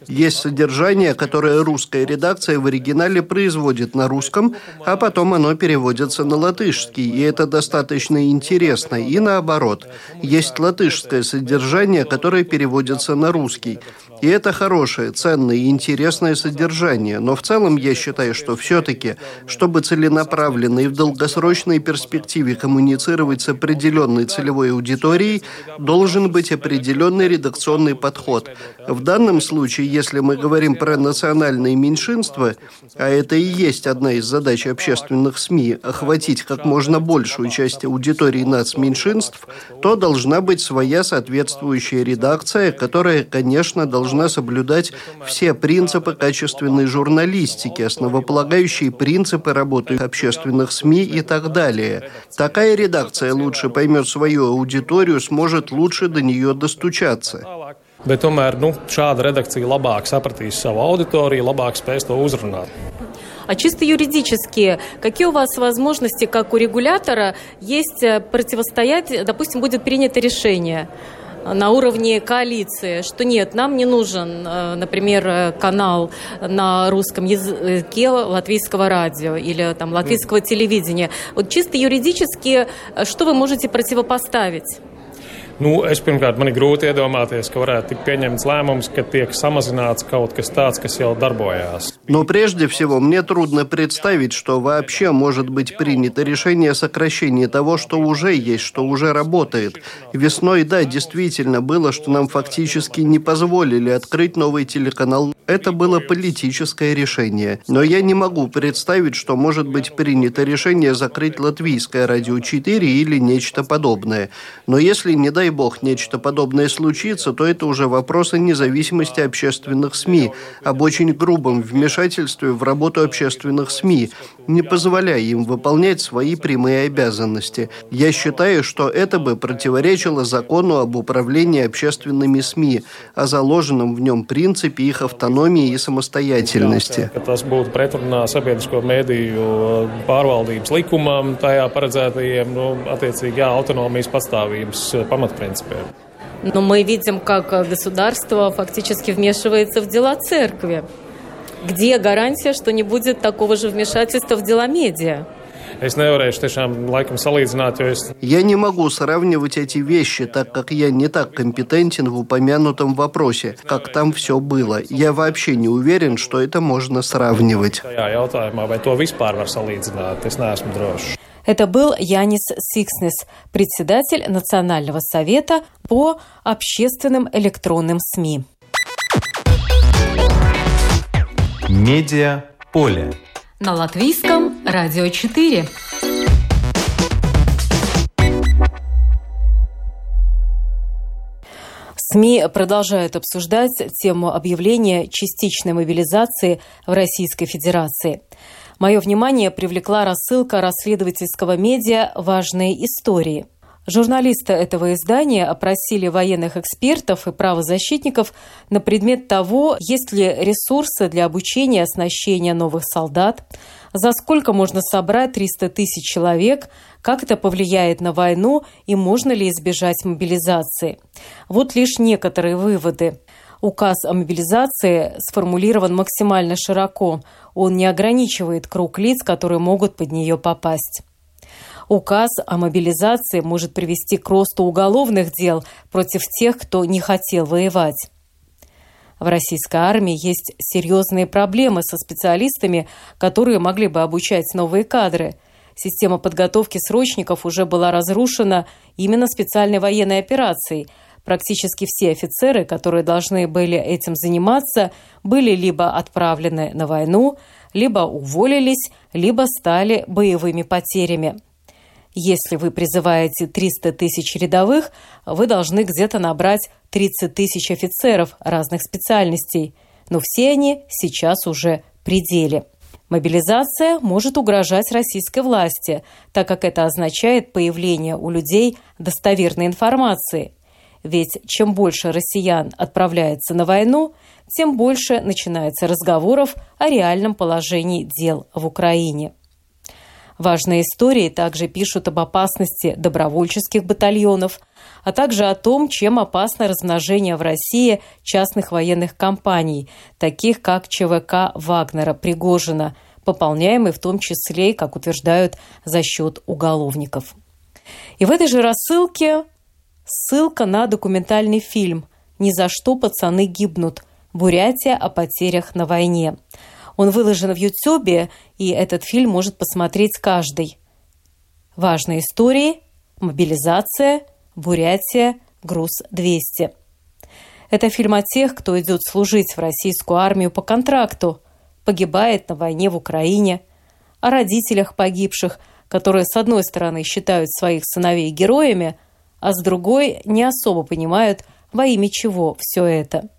[0.09, 6.35] Есть содержание, которое русская редакция в оригинале производит на русском, а потом оно переводится на
[6.35, 8.97] латышский, и это достаточно интересно.
[8.97, 9.87] И наоборот,
[10.23, 13.79] есть латышское содержание, содержание, которое переводится на русский.
[14.21, 17.21] И это хорошее, ценное и интересное содержание.
[17.21, 23.49] Но в целом я считаю, что все-таки, чтобы целенаправленно и в долгосрочной перспективе коммуницировать с
[23.49, 25.43] определенной целевой аудиторией,
[25.79, 28.51] должен быть определенный редакционный подход.
[28.87, 32.55] В данном случае, если мы говорим про национальные меньшинства,
[32.97, 38.45] а это и есть одна из задач общественных СМИ, охватить как можно большую часть аудитории
[38.45, 39.49] нацменьшинств,
[39.81, 44.93] то должна быть своя соответствующая редакция, которая, конечно, должна должна соблюдать
[45.25, 52.11] все принципы качественной журналистики, основополагающие принципы работы общественных СМИ и так далее.
[52.37, 57.47] Такая редакция лучше поймет свою аудиторию, сможет лучше до нее достучаться.
[58.01, 62.73] Bet tomēr nu, šāda redakcija labāk sapratīs savu auditoriju, labāk spēs to uzrunāt.
[63.47, 69.85] А чисто юридически, какие у вас возможности, как у регулятора, есть э, противостоять, допустим, будет
[69.85, 70.89] принято решение?
[71.45, 78.89] На уровне коалиции, что нет, нам не нужен, э, например, канал на русском языке латвийского
[78.89, 81.11] радио или там латвийского телевидения.
[81.35, 84.81] Вот чисто юридически, э, что вы можете противопоставить?
[85.61, 90.07] Nu, es pirmkārt, man ir grūti iedomāties, ka varētu tikt pieņemts lēmums, ka tiek samazināts
[90.09, 91.91] kaut kas tāds, kas jau darbojās.
[92.09, 97.77] Но прежде всего, мне трудно представить, что вообще может быть принято решение о сокращении того,
[97.77, 99.83] что уже есть, что уже работает.
[100.15, 105.35] Весной, да, действительно было, что нам фактически не позволили открыть новый телеканал.
[105.47, 107.61] Это было политическое решение.
[107.69, 113.19] Но я не могу представить, что может быть принято решение закрыть латвийское радио 4 или
[113.19, 114.31] нечто подобное.
[114.67, 120.33] Но если, не дай бог, нечто подобное случится, то это уже вопросы независимости общественных СМИ,
[120.65, 124.11] об очень грубом вмешательстве в работу общественных СМИ,
[124.47, 127.71] не позволяя им выполнять свои прямые обязанности.
[127.91, 132.83] Я считаю, что это бы противоречило закону об управлении общественными СМИ,
[133.15, 137.11] о заложенном в нем принципе их автономии и самостоятельности.
[137.27, 137.71] Tas būtu
[145.31, 145.77] pamatprincipiem принципе.
[146.43, 150.85] Но мы видим, как государство фактически вмешивается в дела церкви.
[151.65, 155.27] Где гарантия, что не будет такого же вмешательства в дела медиа?
[158.21, 163.57] Я не могу сравнивать эти вещи, так как я не так компетентен в упомянутом вопросе,
[163.65, 164.81] как там все было.
[164.89, 167.83] Я вообще не уверен, что это можно сравнивать.
[171.47, 178.45] Это был Янис Сикснес, председатель Национального совета по общественным электронным СМИ.
[181.69, 183.13] Медиа поле.
[183.59, 185.67] На латвийском радио 4.
[192.13, 193.71] СМИ продолжают обсуждать
[194.03, 198.23] тему объявления частичной мобилизации в Российской Федерации.
[198.81, 203.45] Мое внимание привлекла рассылка расследовательского медиа «Важные истории».
[203.87, 208.33] Журналисты этого издания опросили военных экспертов и правозащитников
[208.71, 213.45] на предмет того, есть ли ресурсы для обучения и оснащения новых солдат,
[213.93, 216.71] за сколько можно собрать 300 тысяч человек,
[217.03, 220.99] как это повлияет на войну и можно ли избежать мобилизации.
[221.51, 223.21] Вот лишь некоторые выводы.
[223.61, 227.21] Указ о мобилизации сформулирован максимально широко.
[227.55, 231.03] Он не ограничивает круг лиц, которые могут под нее попасть.
[231.89, 238.11] Указ о мобилизации может привести к росту уголовных дел против тех, кто не хотел воевать.
[239.19, 242.89] В российской армии есть серьезные проблемы со специалистами,
[243.19, 245.35] которые могли бы обучать новые кадры.
[245.75, 250.89] Система подготовки срочников уже была разрушена именно специальной военной операцией.
[251.31, 254.91] Практически все офицеры, которые должны были этим заниматься,
[255.23, 257.37] были либо отправлены на войну,
[257.73, 261.37] либо уволились, либо стали боевыми потерями.
[262.17, 264.91] Если вы призываете 300 тысяч рядовых,
[265.25, 269.77] вы должны где-то набрать 30 тысяч офицеров разных специальностей,
[270.09, 272.65] но все они сейчас уже пределе.
[273.09, 276.03] Мобилизация может угрожать российской власти,
[276.33, 280.55] так как это означает появление у людей достоверной информации.
[281.03, 284.15] Ведь чем больше россиян отправляется на войну,
[284.49, 289.33] тем больше начинается разговоров о реальном положении дел в Украине.
[290.41, 294.59] Важные истории также пишут об опасности добровольческих батальонов,
[295.05, 301.53] а также о том, чем опасно размножение в России частных военных компаний, таких как ЧВК
[301.55, 302.97] Вагнера Пригожина,
[303.27, 307.35] пополняемый в том числе, как утверждают, за счет уголовников.
[308.19, 309.45] И в этой же рассылке
[310.11, 312.07] ссылка на документальный фильм
[312.39, 314.05] «Ни за что пацаны гибнут.
[314.33, 316.37] Бурятия о потерях на войне».
[316.97, 320.79] Он выложен в Ютубе, и этот фильм может посмотреть каждый.
[321.77, 322.83] Важные истории,
[323.21, 324.23] мобилизация,
[324.57, 326.75] Бурятия, груз-200.
[327.71, 331.41] Это фильм о тех, кто идет служить в российскую армию по контракту,
[331.85, 333.63] погибает на войне в Украине,
[334.21, 335.59] о родителях погибших,
[335.89, 338.99] которые с одной стороны считают своих сыновей героями,
[339.41, 343.31] а с другой не особо понимают, во имя чего все это.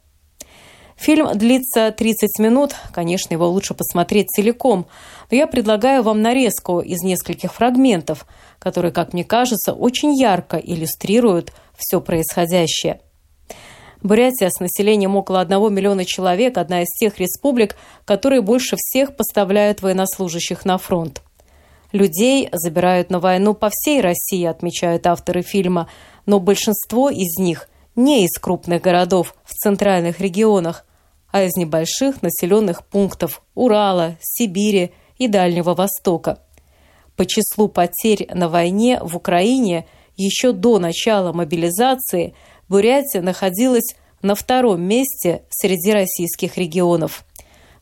[1.02, 4.86] Фильм длится 30 минут, конечно, его лучше посмотреть целиком,
[5.32, 8.28] но я предлагаю вам нарезку из нескольких фрагментов,
[8.60, 13.02] которые, как мне кажется, очень ярко иллюстрируют все происходящее.
[14.04, 17.76] Бурятия с населением около 1 миллиона человек– одна из тех республик,
[18.06, 21.24] которые больше всех поставляют военнослужащих на фронт.
[21.92, 25.90] Людей забирают на войну по всей России, отмечают авторы фильма,
[26.26, 30.86] но большинство из них не из крупных городов в центральных регионах,
[31.32, 36.40] а из небольших населенных пунктов Урала, Сибири и Дальнего Востока.
[37.16, 39.86] По числу потерь на войне в Украине
[40.16, 42.36] еще до начала мобилизации
[42.70, 47.26] Бурятия находилась на втором месте среди российских регионов.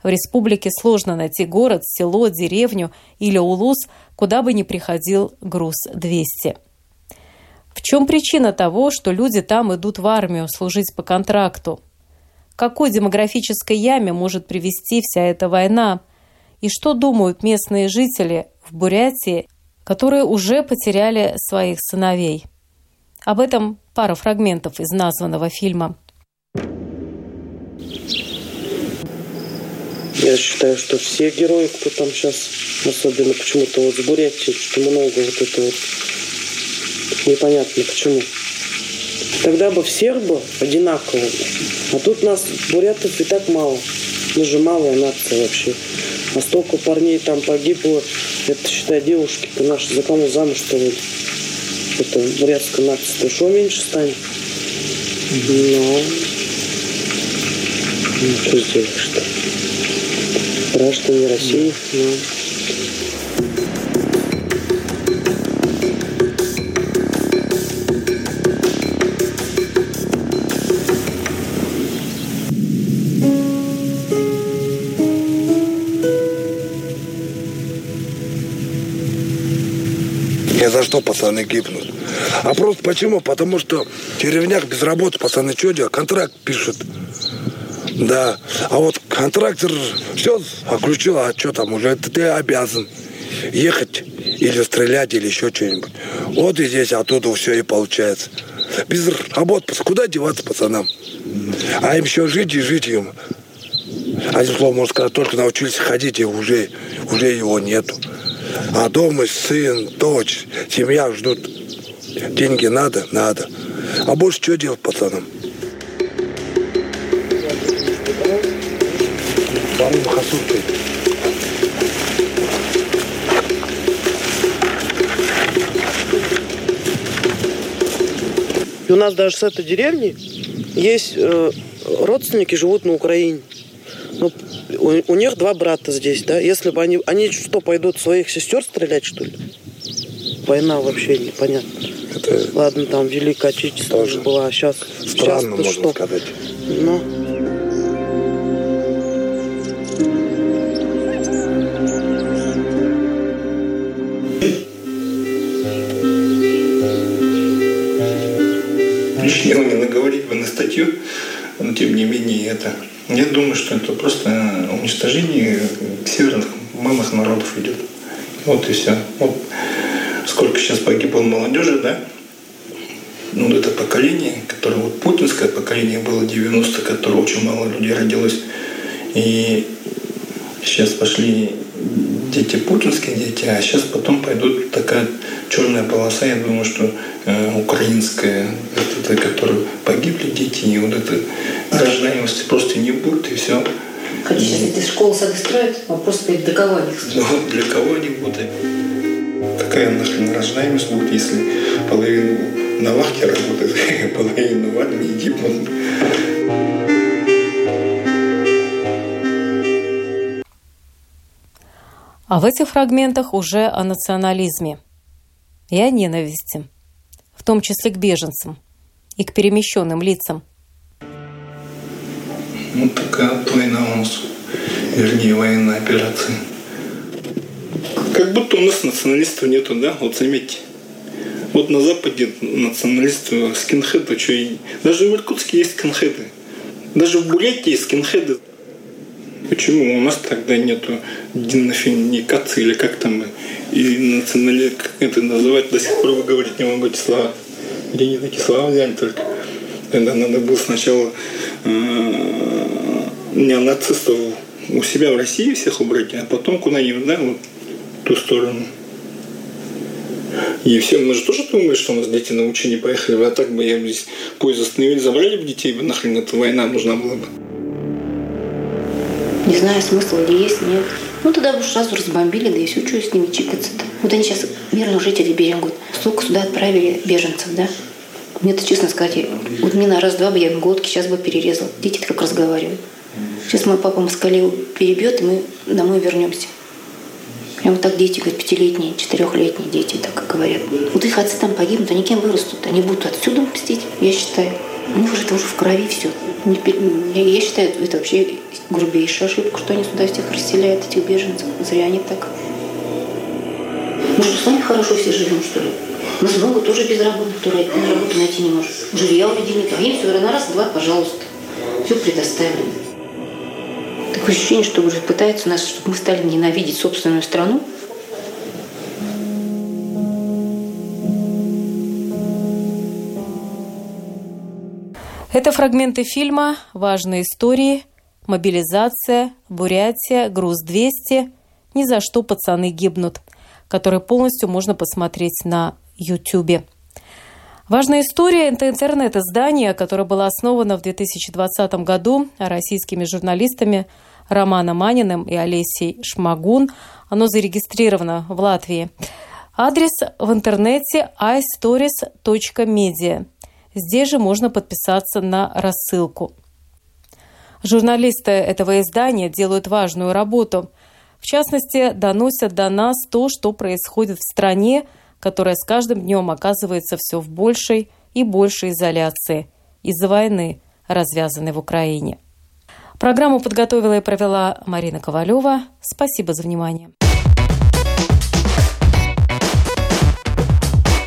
[0.04, 6.58] В республике сложно найти город, село, деревню или улус, куда бы ни приходил груз 200.
[7.74, 11.82] В чем причина того, что люди там идут в армию служить по контракту?
[12.60, 16.02] какой демографической яме может привести вся эта война,
[16.60, 19.48] и что думают местные жители в Бурятии,
[19.86, 22.44] которые уже потеряли своих сыновей.
[23.24, 25.96] Об этом пара фрагментов из названного фильма.
[30.24, 32.50] Я считаю, что все герои, кто там сейчас,
[32.86, 35.74] особенно почему-то вот с Бурятии, что много вот это вот
[37.26, 38.22] непонятно почему.
[39.44, 41.26] Тогда бы всех бы одинаково.
[41.94, 43.80] А тут нас, бурятов, и так мало.
[44.36, 45.74] Мы же малая нация вообще.
[46.36, 48.04] А столько парней там погибло.
[48.48, 50.94] Это, считай, девушки-то наши за кому замуж что ли?
[51.98, 53.30] Это бурятская нация.
[53.30, 54.16] Что меньше станет?
[55.48, 56.02] Но...
[58.22, 59.39] Ну, что сделаешь-то?
[60.80, 62.00] Граждане России, но...
[80.70, 81.94] за что пацаны гибнут.
[82.44, 83.20] А просто почему?
[83.20, 83.86] Потому что
[84.18, 85.94] в деревнях без работы пацаны что делают?
[85.94, 86.78] Контракт пишут.
[87.96, 88.38] Да.
[88.70, 89.70] А вот контрактор
[90.16, 91.94] все включил, а что там уже?
[91.98, 92.88] Ты обязан
[93.52, 94.02] ехать
[94.40, 95.92] или стрелять, или еще что-нибудь.
[96.28, 98.30] Вот и здесь оттуда все и получается.
[98.88, 99.76] без работы.
[99.84, 100.88] Куда деваться пацанам?
[101.82, 103.12] А им еще жить и жить им.
[104.34, 106.70] Один слово можно сказать, только научились ходить, и уже,
[107.12, 107.96] уже его нету.
[108.74, 111.40] А дома сын, дочь, семья ждут.
[112.36, 113.06] Деньги надо?
[113.12, 113.50] Надо.
[114.08, 115.26] А больше что делать пацанам?
[128.88, 130.16] И у нас даже с этой деревни
[130.76, 131.52] есть э,
[132.02, 133.40] родственники, живут на Украине.
[134.14, 134.34] Ну,
[134.80, 136.38] у, у них два брата здесь, да?
[136.40, 139.32] Если бы они, они что, пойдут своих сестер стрелять, что ли?
[140.46, 141.70] Война вообще непонятно.
[142.16, 144.76] Это Ладно, там Великая Отечественная была, а сейчас...
[145.06, 145.92] странно, можно что?
[145.92, 146.24] сказать.
[146.68, 147.02] Ну,
[159.40, 160.88] лишнего не наговорить бы на статью,
[161.60, 162.74] но тем не менее это.
[163.08, 165.60] Я думаю, что это просто уничтожение
[166.06, 167.76] северных малых народов идет.
[168.46, 168.96] Вот и все.
[169.20, 169.38] Вот
[170.28, 172.00] сколько сейчас погибло молодежи, да?
[173.34, 178.42] Ну, это поколение, которое вот путинское поколение было 90 которое очень мало людей родилось.
[179.14, 179.68] И
[180.64, 181.56] сейчас пошли
[182.32, 185.08] дети путинские дети, а сейчас потом пойдут такая
[185.50, 186.92] черная полоса, я думаю, что
[187.26, 191.14] э, украинская, вот это, которую погибли дети, и вот это
[191.72, 193.64] рождаемости просто не будет, и все.
[194.24, 197.50] Хотя сейчас эти школы сады строят, вопрос стоит, для кого они их Ну, строят.
[197.50, 198.38] для кого они будут?
[199.60, 201.38] Какая нахрен рождаемость будет, если
[201.90, 202.38] половину
[202.82, 205.70] на вахте работает, половину в армии гибнут?
[212.30, 214.78] А в этих фрагментах уже о национализме
[215.72, 216.68] и о ненависти,
[217.36, 218.60] в том числе к беженцам
[219.18, 220.44] и к перемещенным лицам.
[222.76, 224.22] Вот такая вот война у нас,
[224.96, 226.36] вернее, военная операция.
[228.14, 229.98] Как будто у нас националистов нету, да?
[230.00, 230.60] Вот заметьте.
[231.54, 234.58] Вот на Западе националисты, скинхеды, что и...
[234.84, 236.28] Даже в Иркутске есть скинхеды.
[236.94, 238.38] Даже в Бурятии есть скинхеды.
[239.50, 241.00] Почему у нас тогда нету
[241.34, 243.26] денофиникации или как там
[243.72, 244.70] и национали...
[244.70, 247.32] как это называть, до сих пор вы говорить не могу эти слова.
[247.94, 249.24] Где не такие слова взяли только.
[249.92, 251.12] Тогда надо было сначала
[251.66, 254.18] э, неонацистов
[254.70, 257.38] у себя в России всех убрать, а потом куда-нибудь, да, вот
[258.06, 258.62] ту сторону.
[260.64, 263.52] И все, мы же тоже думали, что у нас дети на учение поехали, а так
[263.52, 264.06] бы я здесь
[264.38, 267.49] поезд остановили, забрали бы детей, бы нахрен эта война нужна была бы.
[269.50, 270.84] Не знаю, смысл ли есть, нет.
[271.24, 273.84] Ну, тогда бы сразу разбомбили, да и все, что с ними чикаться-то.
[274.04, 277.68] Вот они сейчас мирных жителей берем, говорят, столько сюда отправили беженцев, да?
[278.42, 279.18] Мне-то, честно сказать,
[279.62, 281.68] вот мне на раз-два бы я глотки сейчас бы перерезал.
[281.82, 282.80] Дети-то как разговаривают.
[283.48, 286.46] Сейчас мой папа москалил перебьет, и мы домой вернемся.
[287.58, 290.62] Прям так дети, говорят, пятилетние, четырехлетние дети, так говорят.
[290.94, 292.60] Вот их отцы там погибнут, они кем вырастут?
[292.68, 294.52] Они будут отсюда мстить, я считаю.
[294.96, 296.10] У них уже это уже в крови все.
[297.14, 298.36] Я, считаю, это вообще
[298.70, 301.48] грубейшая ошибка, что они сюда всех расселяют, этих беженцев.
[301.60, 302.28] Зря они так.
[304.18, 305.70] Мы же сами хорошо все живем, что ли?
[306.22, 308.72] У нас много тоже безработных, которые на работу найти не может.
[308.94, 309.70] Жилья у людей нет.
[309.78, 311.24] А им все на раз, два, пожалуйста.
[311.86, 312.72] Все предоставлено.
[314.14, 317.62] Такое ощущение, что уже пытаются нас, чтобы мы стали ненавидеть собственную страну.
[325.32, 327.84] Это фрагменты фильма «Важные истории»,
[328.26, 331.32] «Мобилизация», «Бурятия», «Груз-200»,
[331.76, 333.22] «Ни за что пацаны гибнут»,
[333.68, 336.64] который полностью можно посмотреть на YouTube.
[337.68, 343.86] «Важная история»– это интернет-издание, которое было основано в 2020 году российскими журналистами
[344.30, 346.72] Романом Маниным и Олесей Шмагун.
[347.08, 348.90] Оно зарегистрировано в Латвии.
[349.56, 353.28] Адрес в интернете istories.media.
[353.74, 356.34] Здесь же можно подписаться на рассылку.
[357.64, 360.72] Журналисты этого издания делают важную работу.
[361.20, 364.86] В частности, доносят до нас то, что происходит в стране,
[365.20, 369.52] которая с каждым днем оказывается все в большей и большей изоляции
[369.84, 372.18] из-за войны, развязанной в Украине.
[372.98, 375.64] Программу подготовила и провела Марина Ковалева.
[375.82, 376.92] Спасибо за внимание.